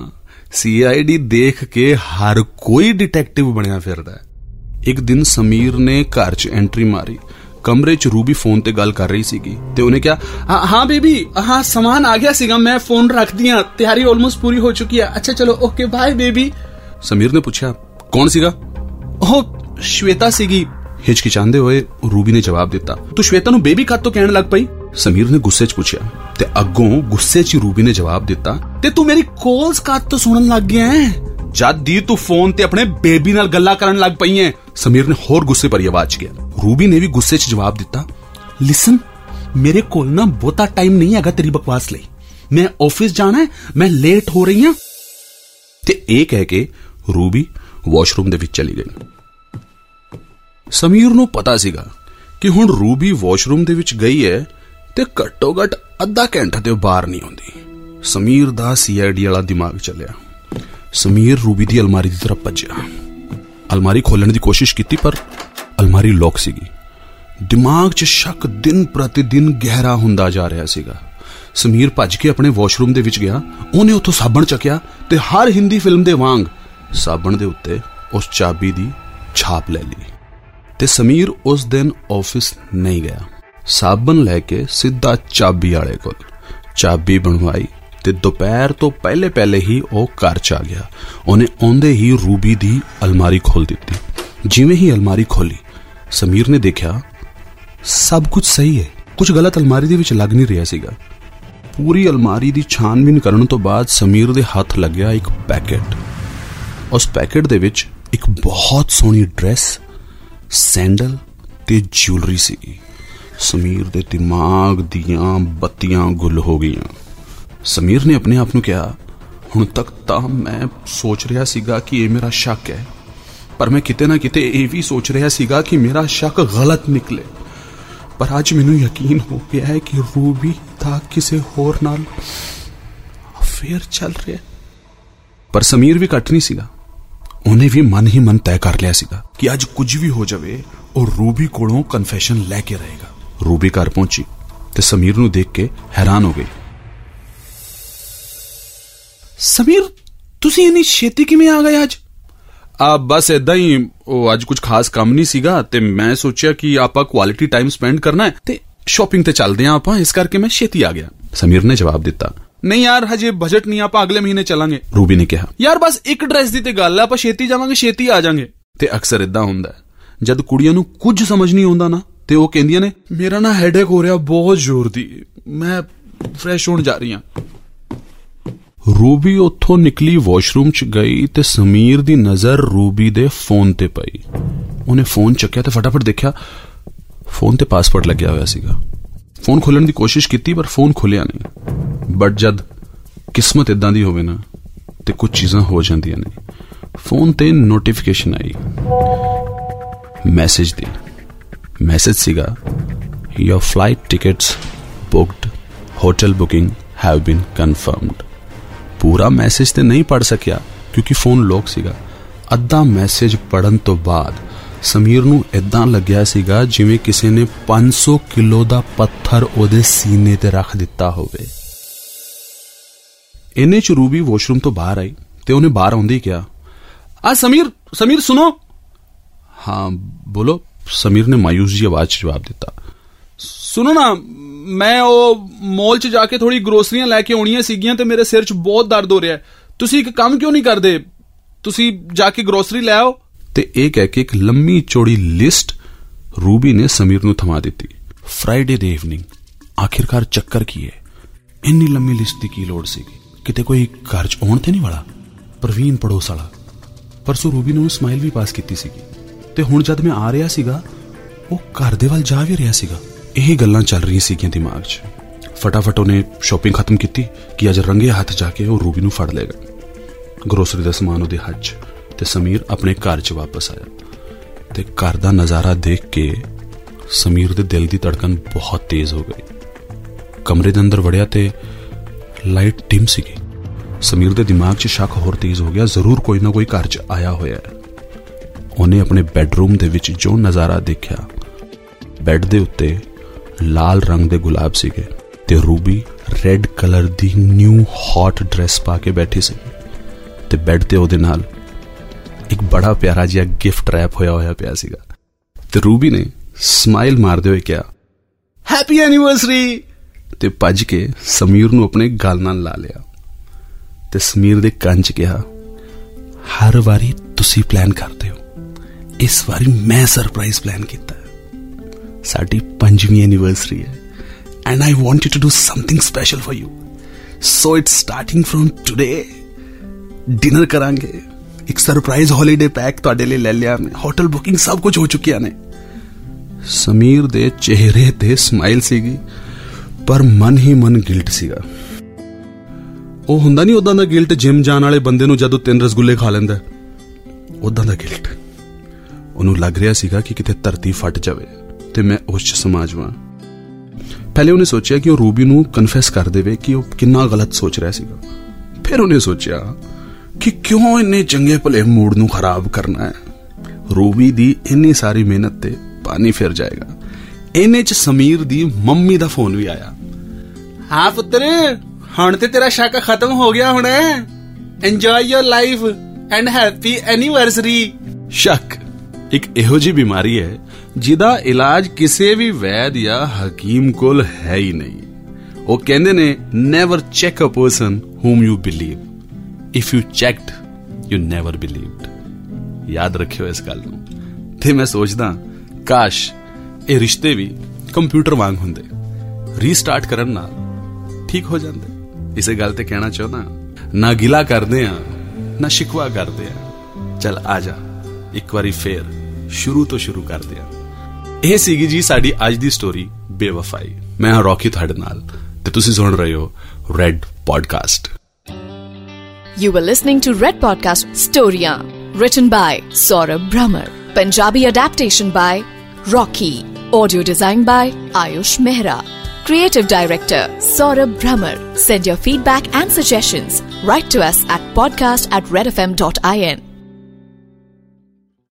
[0.53, 4.21] ਸੀਆਈਡੀ ਦੇਖ ਕੇ ਹਰ ਕੋਈ ਡਿਟੈਕਟਿਵ ਬਣਿਆ ਫਿਰਦਾ ਹੈ।
[4.83, 7.17] ਇੱਕ ਦਿਨ ਸਮੀਰ ਨੇ ਘਰ 'ਚ ਐਂਟਰੀ ਮਾਰੀ।
[7.63, 10.17] ਕਮਰੇ 'ਚ ਰੂਬੀ ਫੋਨ ਤੇ ਗੱਲ ਕਰ ਰਹੀ ਸੀਗੀ ਤੇ ਉਹਨੇ ਕਿਹਾ,
[10.49, 14.59] "ਹਾਂ- ਹਾਂ ਬੇਬੀ, ਹਾਂ, ਸਮਾਨ ਆ ਗਿਆ ਸੀਗਾ, ਮੈਂ ਫੋਨ ਰੱਖ ਦਿਆਂ ਤਿਆਰੀ ਆਲਮੋਸਟ ਪੂਰੀ
[14.59, 16.51] ਹੋ ਚੁੱਕੀ ਹੈ। ਅੱਛਾ, ਚਲੋ ਓਕੇ ਬਾਏ ਬੇਬੀ।
[17.03, 17.73] ਸਮੀਰ ਨੇ ਪੁੱਛਿਆ
[18.11, 18.53] ਕੌਣ ਸੀਗਾ
[19.21, 19.43] ਉਹ
[19.83, 20.65] ਸ਼ਵੇਤਾ ਸੀਗੀ
[21.09, 24.67] ਹਿਚਕਿਚਾਉਂਦੇ ਹੋਏ ਰੂਬੀ ਨੇ ਜਵਾਬ ਦਿੱਤਾ ਤੂੰ ਸ਼ਵੇਤਾ ਨੂੰ ਬੇਬੀ ਕਦ ਤੋਂ ਕਹਿਣ ਲੱਗ ਪਈ
[24.95, 25.99] ਸਮੀਰ ਨੇ ਗੁੱਸੇ 'ਚ ਪੁੱਛਿਆ
[26.39, 30.19] ਤੇ ਅੱਗੋਂ ਗੁੱਸੇ 'ਚ ਹੀ ਰੂਬੀ ਨੇ ਜਵਾਬ ਦਿੱਤਾ ਤੇ ਤੂੰ ਮੇਰੀ ਕਾਲਸ ਕਦ ਤੋਂ
[30.19, 31.07] ਸੁਣਨ ਲੱਗ ਗਿਆ ਹੈ
[31.51, 35.15] ਜਦ ਦੀ ਤੂੰ ਫੋਨ ਤੇ ਆਪਣੇ ਬੇਬੀ ਨਾਲ ਗੱਲਾਂ ਕਰਨ ਲੱਗ ਪਈ ਐ ਸਮੀਰ ਨੇ
[35.29, 38.05] ਹੋਰ ਗੁੱਸੇ ਭਰੀ ਆਵਾਜ਼ ਕਿਹਾ ਰੂਬੀ ਨੇ ਵੀ ਗੁੱਸੇ 'ਚ ਜਵਾਬ ਦਿੱਤਾ
[38.61, 38.97] ਲਿਸਨ
[39.57, 42.03] ਮੇਰੇ ਕੋਲ ਨਾ ਬਹੁਤਾ ਟਾਈਮ ਨਹੀਂ ਹੈਗਾ ਤੇਰੀ ਬਕਵਾਸ ਲਈ
[42.51, 44.73] ਮੈਂ ਆਫਿਸ ਜਾਣਾ ਹੈ ਮੈਂ ਲੇਟ ਹੋ ਰਹੀ ਹਾਂ
[45.83, 46.67] ਤੇ ਇਹ ਕਹਿ ਕੇ
[47.07, 47.45] ਰੂਬੀ
[47.89, 49.05] ਵਾਸ਼ਰੂਮ ਦੇ ਵਿੱਚ ਚਲੀ ਗਈ।
[50.71, 51.85] ਸਮੀਰ ਨੂੰ ਪਤਾ ਸੀਗਾ
[52.41, 54.47] ਕਿ ਹੁਣ ਰੂਬੀ ਵਾਸ਼ਰੂਮ ਦੇ ਵਿੱਚ ਗਈ ਹੈ
[54.95, 57.51] ਤੇ ਘੱਟੋ ਘੱਟ ਅੱਧਾ ਘੰਟਾ ਤੇ ਉਹ ਬਾਹਰ ਨਹੀਂ ਆਉਂਦੀ।
[58.03, 60.07] ਸਮੀਰ ਦਾ ਸੀਆਈਡੀ ਵਾਲਾ ਦਿਮਾਗ ਚੱਲਿਆ।
[60.93, 62.83] ਸਮੀਰ ਰੂਬੀ ਦੀ ਅਲਮਾਰੀ ਦੀ ਤਰਫ ਭੱਜਿਆ।
[63.73, 65.15] ਅਲਮਾਰੀ ਖੋਲਣ ਦੀ ਕੋਸ਼ਿਸ਼ ਕੀਤੀ, ਪਰ
[65.79, 66.67] ਅਲਮਾਰੀ ਲੌਕ ਸੀਗੀ।
[67.43, 71.01] ਦਿਮਾਗ 'ਚ ਸ਼ੱਕ ਦਿਨ ਪ੍ਰਤੀ ਦਿਨ ਗਹਿਰਾ ਹੁੰਦਾ ਜਾ ਰਿਹਾ ਸੀਗਾ।
[71.55, 73.41] ਸਮੀਰ ਭੱਜ ਕੇ ਆਪਣੇ ਵਾਸ਼ਰੂਮ ਦੇ ਵਿੱਚ ਗਿਆ।
[73.73, 74.79] ਉਹਨੇ ਉੱਥੋਂ ਸਾਬਣ ਚੱਕਿਆ
[75.09, 76.45] ਤੇ ਹਰ ਹਿੰਦੀ ਫਿਲਮ ਦੇ ਵਾਂਗ
[76.93, 77.79] ਸਾਬਣ ਦੇ ਉੱਤੇ
[78.13, 78.89] ਉਸ ਚਾਬੀ ਦੀ
[79.35, 80.05] ਛਾਪ ਲੈ ਲਈ
[80.79, 83.19] ਤੇ ਸਮੀਰ ਉਸ ਦਿਨ ਆਫਿਸ ਨਹੀਂ ਗਿਆ।
[83.67, 86.13] ਸਾਬਣ ਲੈ ਕੇ ਸਿੱਧਾ ਚਾਬੀ ਵਾਲੇ ਕੋਲ
[86.75, 87.67] ਚਾਬੀ ਬਣਵਾਈ
[88.03, 90.81] ਤੇ ਦੁਪਹਿਰ ਤੋਂ ਪਹਿਲੇ ਪਹਿਲੇ ਹੀ ਉਹ ਘਰ ਚ ਆ ਗਿਆ।
[91.27, 93.95] ਉਹਨੇ ਆਉਂਦੇ ਹੀ ਰੂਬੀ ਦੀ ਅਲਮਾਰੀ ਖੋਲ ਦਿੱਤੀ।
[94.45, 95.57] ਜਿਵੇਂ ਹੀ ਅਲਮਾਰੀ ਖੋਲੀ
[96.11, 97.01] ਸਮੀਰ ਨੇ ਦੇਖਿਆ,
[97.83, 100.91] ਸਭ ਕੁਝ ਸਹੀ ਹੈ। ਕੁਝ ਗਲਤ ਅਲਮਾਰੀ ਦੇ ਵਿੱਚ ਲੱਗ ਨਹੀਂ ਰਿਹਾ ਸੀਗਾ।
[101.77, 105.95] ਪੂਰੀ ਅਲਮਾਰੀ ਦੀ ਛਾਨਬੀਨ ਕਰਨ ਤੋਂ ਬਾਅਦ ਸਮੀਰ ਦੇ ਹੱਥ ਲੱਗਿਆ ਇੱਕ ਪੈਕੇਟ।
[106.91, 109.79] ਉਸ ਪੈਕੇਟ ਦੇ ਵਿੱਚ ਇੱਕ ਬਹੁਤ ਸੋਹਣੀ ਡਰੈਸ,
[110.51, 111.17] ਸੈਂਡਲ
[111.67, 112.57] ਤੇ ਜੁਐਲਰੀ ਸੀ।
[113.39, 116.83] ਸਮੀਰ ਦੇ ਦਿਮਾਗ ਦੀਆਂ ਬੱਤੀਆਂ ਗੁੱਲ ਹੋ ਗਈਆਂ।
[117.65, 118.93] ਸਮੀਰ ਨੇ ਆਪਣੇ ਆਪ ਨੂੰ ਕਿਹਾ,
[119.55, 122.85] ਹੁਣ ਤੱਕ ਤਾਂ ਮੈਂ ਸੋਚ ਰਿਹਾ ਸੀਗਾ ਕਿ ਇਹ ਮੇਰਾ ਸ਼ੱਕ ਹੈ,
[123.57, 127.23] ਪਰ ਮੈਂ ਕਿਤੇ ਨਾ ਕਿਤੇ ਇਹ ਵੀ ਸੋਚ ਰਿਹਾ ਸੀਗਾ ਕਿ ਮੇਰਾ ਸ਼ੱਕ ਗਲਤ ਨਿਕਲੇ।
[128.19, 132.03] ਪਰ ਅੱਜ ਮੈਨੂੰ ਯਕੀਨ ਹੋ ਗਿਆ ਹੈ ਕਿ ਰੂਬੀ ਦਾ ਕਿਸੇ ਹੋਰ ਨਾਲ
[133.41, 134.37] ਅਫੇਅਰ ਚੱਲ ਰਿਹਾ
[135.53, 136.67] ਪਰ ਸਮੀਰ ਵੀ ਘੱਟ ਨਹੀਂ ਸੀਗਾ।
[137.47, 140.63] ਉਹਨੇ ਵੀ ਮਨ ਹੀ ਮਨ ਤੈਅ ਕਰ ਲਿਆ ਸੀਗਾ ਕਿ ਅੱਜ ਕੁਝ ਵੀ ਹੋ ਜਾਵੇ
[140.95, 143.09] ਉਹ ਰੂਬੀ ਕੋਲੋਂ ਕਨਫੈਸ਼ਨ ਲੈ ਕੇ ਰਹੇਗਾ।
[143.45, 144.23] ਰੂਬੀ ਘਰ ਪਹੁੰਚੀ
[144.75, 146.45] ਤੇ ਸਮੀਰ ਨੂੰ ਦੇਖ ਕੇ ਹੈਰਾਨ ਹੋ ਗਈ।
[149.39, 149.81] ਸਮੀਰ
[150.41, 151.95] ਤੁਸੀਂ ਇੰਨੀ ਛੇਤੀ ਕਿਵੇਂ ਆ ਗਏ ਅੱਜ?
[152.81, 156.79] ਆ ਬਸ ਇਦਾਂ ਹੀ ਉਹ ਅੱਜ ਕੁਝ ਖਾਸ ਕੰਮ ਨਹੀਂ ਸੀਗਾ ਤੇ ਮੈਂ ਸੋਚਿਆ ਕਿ
[156.79, 160.49] ਆਪਾਂ ਕੁਆਲਿਟੀ ਟਾਈਮ ਸਪੈਂਡ ਕਰਨਾ ਹੈ ਤੇ ਸ਼ਾਪਿੰਗ ਤੇ ਚੱਲਦੇ ਆਂ ਆਪਾਂ ਇਸ ਕਰਕੇ ਮੈਂ
[160.49, 162.33] ਛੇਤੀ ਆ ਗਿਆ। ਸਮੀਰ ਨੇ ਜਵਾਬ ਦਿੱਤਾ
[162.65, 166.25] ਨਹੀਂ ਯਾਰ ਹਜੇ ਬਜਟ ਨਹੀਂ ਆਪਾਂ ਅਗਲੇ ਮਹੀਨੇ ਚੱਲਾਂਗੇ। ਰੂਬੀ ਨੇ ਕਿਹਾ। ਯਾਰ ਬਸ ਇੱਕ
[166.25, 168.49] ਡਰੈਸ ਦੀ ਤੇ ਗੱਲ ਹੈ ਆਪਾਂ ਛੇਤੀ ਜਾਵਾਂਗੇ ਛੇਤੀ ਆ ਜਾਾਂਗੇ।
[168.79, 169.73] ਤੇ ਅਕਸਰ ਇਦਾਂ ਹੁੰਦਾ
[170.23, 173.83] ਜਦ ਕੁੜੀਆਂ ਨੂੰ ਕੁਝ ਸਮਝ ਨਹੀਂ ਆਉਂਦਾ ਨਾ ਤੇ ਉਹ ਕਹਿੰਦੀਆਂ ਨੇ ਮੇਰਾ ਨਾ ਹੈਡੇਕ
[173.83, 175.81] ਹੋ ਰਿਹਾ ਬਹੁਤ ਜ਼ੋਰ ਦੀ। ਮੈਂ
[176.37, 177.21] ਫਰੈਸ਼ ਹੋਣ ਜਾ ਰਹੀ ਹਾਂ।
[178.99, 184.19] ਰੂਬੀ ਉੱਥੋਂ ਨਿਕਲੀ ਵਾਸ਼ਰੂਮ 'ਚ ਗਈ ਤੇ ਸਮੀਰ ਦੀ ਨਜ਼ਰ ਰੂਬੀ ਦੇ ਫੋਨ ਤੇ ਪਈ।
[184.87, 186.33] ਉਹਨੇ ਫੋਨ ਚੱਕਿਆ ਤੇ ਫਟਾਫਟ ਦੇਖਿਆ
[187.27, 188.81] ਫੋਨ ਤੇ ਪਾਸਵਰਡ ਲੱਗਿਆ ਹੋਇਆ ਸੀਗਾ।
[189.43, 191.39] ਫੋਨ ਖੋਲਣ ਦੀ ਕੋਸ਼ਿਸ਼ ਕੀਤੀ ਪਰ ਫੋਨ ਖੁੱਲਿਆ ਨਹੀਂ।
[192.21, 192.61] ਬਟ ਜਦ
[193.33, 194.37] ਕਿਸਮਤ ਇਦਾਂ ਦੀ ਹੋਵੇ ਨਾ,
[195.05, 196.41] ਤੇ ਕੁਝ ਚੀਜ਼ਾਂ ਹੋ ਜਾਂਦੀਆਂ ਨੇ।
[196.97, 198.53] ਫੋਨ ਤੇ ਨੋਟੀਫਿਕੇਸ਼ਨ ਆਈ।
[200.25, 200.85] ਮੈਸੇਜ ਦੀ।
[201.81, 202.55] ਮੈਸੇਜ ਸੀਗਾ
[203.39, 204.55] your flight tickets
[205.11, 205.49] booked
[206.03, 206.69] hotel booking
[207.05, 208.23] have been confirmed
[208.99, 210.59] ਪੂਰਾ ਮੈਸੇਜ ਤੇ ਨਹੀਂ ਪੜ ਸਕਿਆ,
[210.93, 211.93] ਕਿਉਂਕਿ ਫੋਨ ਲੌਕ ਸੀਗਾ।
[212.53, 214.33] ਅੱਧਾ ਮੈਸੇਜ ਪੜਨ ਤੋਂ ਬਾਅਦ
[214.83, 220.51] ਸਮੀਰ ਨੂੰ ਇਦਾਂ ਲੱਗਿਆ ਸੀਗਾ, ਜਿਵੇਂ ਕਿਸੇ ਨੇ 500 ਕਿਲੋ ਦਾ ਪੱਥਰ ਉਹਦੇ ਸੀਨੇ ਤੇ
[220.51, 221.60] ਰੱਖ ਦਿੱਤਾ ਹੋਵੇ।
[223.57, 225.13] ਇੰਨੇ ਚ ਰੂਬੀ ਵਾਸ਼ਰੂਮ ਤੋਂ ਬਾਹਰ ਆਈ
[225.45, 226.43] ਤੇ ਉਹਨੇ ਬਾਹਰ ਆਉਂਦੇ ਹੀ ਕਿਹਾ,
[227.25, 228.49] ਆ ਸਮੀਰ ਸਮੀਰ ਸੁਣੋ।
[229.67, 229.89] ਹਾਂ,
[230.27, 232.71] ਬੋਲੋ। ਸਮੀਰ ਨੇ ਮਾਇੂਸ ਜੀ ਆਵਾਜ਼ 'ਚ ਜਵਾਬ ਦਿੱਤਾ,
[233.39, 234.13] ਸੁਣੋ ਨਾ,
[234.73, 238.43] ਮੈਂ ਉਹ ਮਾਲ 'ਚ ਜਾ ਕੇ ਥੋੜੀ ਗਰੋਸਰੀਆਂ ਲੈ ਕੇ ਆਉਣੀਆਂ ਸੀਗੀਆਂ ਤੇ ਮੇਰੇ ਸਿਰ
[238.43, 239.45] 'ਚ ਬਹੁਤ ਦਰਦ ਹੋ ਰਿਹਾ ਹੈ।
[239.79, 240.97] ਤੁਸੀਂ ਇੱਕ ਕੰਮ ਕਿਉਂ ਨਹੀਂ ਕਰਦੇ?
[241.63, 243.19] ਤੁਸੀਂ ਜਾ ਕੇ ਗਰੋਸਰੀ ਲੈ ਆਓ।
[243.55, 245.73] ਤੇ ਇਹ ਕਹਿ ਕੇ ਇੱਕ ਲੰਮੀ ਚੌੜੀ ਲਿਸਟ
[246.41, 247.87] ਰੂਬੀ ਨੇ ਸਮੀਰ ਨੂੰ ਥਮਾ ਦਿੱਤੀ।
[248.25, 249.23] ਫਰਾਈਡੇ ਦੇ ਇਵਨਿੰਗ
[249.79, 251.01] ਆਖਿਰਕਾਰ ਚੱਕਰ ਕੀ ਹੈ?
[251.65, 253.20] ਇੰਨੀ ਲੰਮੀ ਲਿਸਟ ਦੀ ਕੀ ਲੋੜ ਸੀਗੀ?
[253.45, 255.05] ਕਿਤੇ ਕੋਈ ਘਰ 'ਚ ਆਉਣ ਤੇ ਨਹੀਂ ਵਾਲਾ?
[255.61, 256.51] ਪ੍ਰਵੀਨ ਪੜੋਸ ਵਾਲਾ।
[257.25, 258.99] ਪਰਸੋਂ ਰੂਬੀ ਨੇ ਉਹਨੂੰ ਸਮਾਈਲ ਵੀ ਪਾਸ ਕੀਤੀ ਸੀਗੀ।
[259.55, 260.83] ਤੇ ਹੁਣ ਜਦ ਮੈਂ ਆ ਰਿਹਾ ਸੀਗਾ,
[261.51, 262.99] ਉਹ ਘਰ ਦੇ ਵੱਲ ਜਾ ਵੀ ਰਿਹਾ ਸੀਗਾ।
[263.35, 265.01] ਇਹ ਗੱਲਾਂ ਚੱਲ ਰਹੀਆਂ ਸੀਗੀਆਂ ਦਿਮਾਗ 'ਚ।
[265.55, 267.25] ਫਟਾਫਟ ਉਹਨੇ ਸ਼ਾਪਿੰਗ ਖਤਮ ਕੀਤੀ
[267.57, 269.65] ਕਿ ਅੱਜ ਰੰਗੇ ਹੱਥ ਜਾ ਕੇ ਉਹ ਰੂਬੀ ਨੂੰ ਫੜ ਲੇਗਾ
[270.51, 271.73] ਗਰੋਸਰੀ ਦਾ ਸਮਾਨ ਉਹਦੇ ਹੱਥ 'ਚ
[272.17, 273.85] ਤੇ ਸਮੀਰ ਆਪਣੇ ਘਰ 'ਚ ਵਾਪਸ ਆਇਆ।
[274.75, 276.35] ਤੇ ਘਰ ਦਾ ਨਜ਼ਾਰਾ ਦੇਖ ਕੇ
[277.09, 279.43] ਸਮੀਰ ਦੇ ਦਿਲ ਦੀ ਧੜਕਨ ਬਹੁਤ ਤੇਜ਼ ਹੋ ਗਈ।
[280.45, 281.51] ਕਮਰੇ ਦੇ ਅੰਦਰ ਵੜਿਆ ਤੇ
[282.47, 283.33] ਲਾਈਟ ਡਿਮ ਸੀਗੀ।
[284.01, 286.99] ਸਮੀਰ ਦੇ ਦਿਮਾਗ 'ਚ ਸ਼ੱਕ ਹੋਰ ਤੇਜ਼ ਹੋ ਗਿਆ, ਜ਼ਰੂਰ ਕੋਈ ਨਾ ਕੋਈ ਘਰ 'ਚ
[287.11, 287.71] ਆਇਆ ਹੋਇਆ ਹੈ।
[288.77, 291.17] ਉਹਨੇ ਆਪਣੇ ਬੈੱਡਰੂਮ ਦੇ ਵਿੱਚ ਜੋ ਨਜ਼ਾਰਾ ਦੇਖਿਆ,
[292.21, 292.97] ਬੈੱਡ ਦੇ ਉੱਤੇ
[293.61, 295.03] ਲਾਲ ਰੰਗ ਦੇ ਗੁਲਾਬ ਸੀਗੇ
[295.47, 296.03] ਤੇ ਰੂਬੀ
[296.45, 299.53] ਰੈੱਡ ਕਲਰ ਦੀ ਨਿਊ ਹੌਟ ਡਰੈਸ ਪਾ ਕੇ ਬੈਠੀ ਸੀ
[300.49, 301.43] ਤੇ ਬੈੱਡ ਤੇ ਉਹਦੇ ਨਾਲ
[302.51, 304.97] ਇੱਕ ਬੜਾ ਪਿਆਰਾ ਜਿਹਾ ਗਿਫਟ ਰੈਪ ਹੋਇਆ ਹੋਇਆ ਪਿਆ ਸੀਗਾ।
[305.73, 307.83] ਤੇ ਰੂਬੀ ਨੇ ਸਮਾਈਲ ਮਾਰਦੇ ਹੋਏ ਕਿਹਾ
[308.71, 309.83] ਹੈਪੀ ਐਨੀਵਰਸਰੀ
[310.41, 313.01] ਤੇ ਭੱਜ ਕੇ ਸਮੀਰ ਨੂੰ ਆਪਣੇ ਗਲ ਨਾਲ ਲਾ ਲਿਆ
[314.11, 315.41] ਤੇ ਸਮੀਰ ਦੇ ਕੰਨ 'ਚ ਕਿਹਾ,
[316.53, 318.35] ਹਰ ਵਾਰੀ ਤੁਸੀਂ ਪਲਾਨ ਕਰਦੇ ਹੋ।
[319.19, 321.15] ਇਸ ਵਾਰੀ ਮੈਂ ਸਰਪ੍ਰਾਈਜ਼ ਪਲਾਨ ਕੀਤਾ
[322.23, 323.97] ਸਾਡੀ ਪੰਜਵੀਂ ਐਨੀਵਰਸਰੀ ਹੈ
[324.65, 326.69] and I want you to do something special for you
[327.41, 329.25] so it's starting from today
[330.29, 331.21] dinner ਕਰਾਂਗੇ।
[331.67, 335.39] ਇੱਕ ਸਰਪ੍ਰਾਈਜ਼ ਹੌਲੀਡੇ ਪੈਕ ਤੁਹਾਡੇ ਲਈ ਲੈ ਲਿਆ ਮੈਂ। ਹੋਟਲ ਬੁਕਿੰਗ ਸਭ ਕੁਝ ਹੋ ਚੁੱਕਿਆ
[335.39, 335.51] ਨੇ।
[336.65, 339.17] ਸਮੀਰ ਦੇ ਚਿਹਰੇ ਤੇ ਸਮਾਈਲ ਸੀਗੀ।
[340.07, 341.57] ਪਰ ਮਨ ਹੀ ਮਨ ਗਿਲਟ ਸੀਗਾ।
[343.29, 346.29] ਉਹ ਹੁੰਦਾ ਨਹੀਂ ਉਦਾਂ ਦਾ ਗਿਲਟ ਜਿਮ ਜਾਣ ਵਾਲੇ ਬੰਦੇ ਨੂੰ ਜਦੋਂ ਤਿੰਨ ਰਸਗੁੱਲੇ ਖਾ
[346.29, 346.59] ਲੈਂਦਾ
[347.61, 348.37] ਉਦਾਂ ਦਾ ਗਿਲਟ।
[349.35, 351.47] ਉਹਨੂੰ ਲੱਗ ਰਿਹਾ ਸੀਗਾ ਕਿ ਕਿਤੇ ਧਰਤੀ ਫਟ ਜਾਵੇ
[351.93, 353.11] ਤੇ ਮੈਂ ਉਸ ਚ ਸਮਾ ਜਾਵਾਂ
[354.35, 357.79] ਪਹਿਲੇ ਉਹਨੇ ਸੋਚਿਆ ਕਿ ਉਹ ਰੂਬੀ ਨੂੰ ਕਨਫੈਸ ਕਰ ਦੇਵੇ ਕਿ ਉਹ ਕਿੰਨਾ ਗਲਤ ਸੋਚ
[357.79, 358.17] ਰਿਹਾ ਸੀਗਾ।
[358.83, 359.75] ਫਿਰ ਉਹਨੇ ਸੋਚਿਆ
[360.39, 363.13] ਕਿ ਕਿਉਂ ਇੰਨੇ ਚੰਗੇ ਭਲੇ ਮੂਡ ਨੂੰ ਖਰਾਬ ਕਰਨਾ ਹੈ?
[363.95, 366.87] ਰੂਬੀ ਦੀ ਇੰਨੀ ਸਾਰੀ ਮਿਹਨਤ ਤੇ ਪਾਣੀ ਫਿਰ ਜਾਏਗਾ।
[367.55, 369.90] ਇਹਨੇ ਚ ਸਮੀਰ ਦੀ ਮੰਮੀ ਦਾ ਫੋਨ ਵੀ ਆਇਆ।
[370.91, 371.43] ਹਾਂ ਪੁੱਤਰ,
[372.19, 375.83] ਹੁਣ ਤੇ ਤੇਰਾ ਸ਼ੱਕ ਖਤਮ ਹੋ ਗਿਆ ਹੁਣ enjoy your life
[376.31, 377.93] and happy anniversary
[378.29, 378.75] ਸ਼ੱਕ,
[379.31, 380.57] ਇੱਕ ਇਹੋ ਜੀ ਬਿਮਾਰੀ ਹੈ,
[380.97, 384.99] ਜਿਹਦਾ ਇਲਾਜ ਕਿਸੇ ਵੀ ਵੈਦ ਜਾਂ ਹਕੀਮ ਕੋਲ ਹੈ ਹੀ ਨਹੀਂ।
[385.67, 388.99] ਉਹ ਕਹਿੰਦੇ ਨੇ never check a person whom you believe.
[389.79, 390.49] If you checked,
[391.11, 392.07] you never believed.
[392.87, 395.35] ਯਾਦ ਰੱਖਿਓ ਇਸ ਗੱਲ ਨੂੰ। ਤੇ ਮੈਂ ਸੋਚਦਾ,
[395.85, 396.31] ਕਾਸ਼,
[396.89, 397.55] ਇਹ ਰਿਸ਼ਤੇ ਵੀ
[397.93, 398.83] ਕੰਪਿਊਟਰ ਵਾਂਗ ਹੁੰਦੇ।
[399.57, 400.60] ਰੀਸਟਾਰਟ ਕਰਨ ਨਾਲ
[401.30, 401.94] ਠੀਕ ਹੋ ਜਾਂਦੇ
[402.38, 403.44] ਇਸੇ ਗੱਲ ਤੇ ਕਹਿਣਾ ਚਾਹੁੰਦਾ
[403.94, 404.94] ਨਾ ਗਿਲਾ ਕਰਦੇ ਆ
[405.60, 407.74] ਨਾ ਸ਼ਿਕਵਾ ਕਰਦੇ ਆ ਚਲ ਆ ਜਾ
[408.34, 409.04] ਇੱਕ ਵਾਰੀ ਫੇਰ
[409.60, 410.66] ਸ਼ੁਰੂ ਤੋਂ ਸ਼ੁਰੂ ਕਰਦੇ ਆ
[411.44, 413.08] ਇਹ ਸੀਗੀ ਜੀ ਸਾਡੀ ਅੱਜ ਦੀ ਸਟੋਰੀ
[413.40, 415.22] ਬੇਵਫਾਈ ਮੈਂ ਹਾਂ ਰੌਕੀ ਤੁਹਾਡੇ ਨਾਲ
[415.64, 416.50] ਤੇ ਤੁਸੀਂ ਸੁਣ ਰਹੇ ਹੋ
[416.98, 418.08] red podcast
[419.56, 421.84] You were listening to Red Podcast Storiyan,
[422.22, 422.72] written by
[423.02, 423.84] Saurabh Brahmer,
[424.16, 425.52] Punjabi adaptation by
[426.14, 426.50] Rocky,
[426.98, 427.84] audio design by
[428.22, 428.96] Ayush Mehra,
[429.45, 431.77] Creative director Saurabh Brahmer.
[431.77, 433.61] Send your feedback and suggestions.
[433.83, 436.70] Write to us at podcast at redfm.in.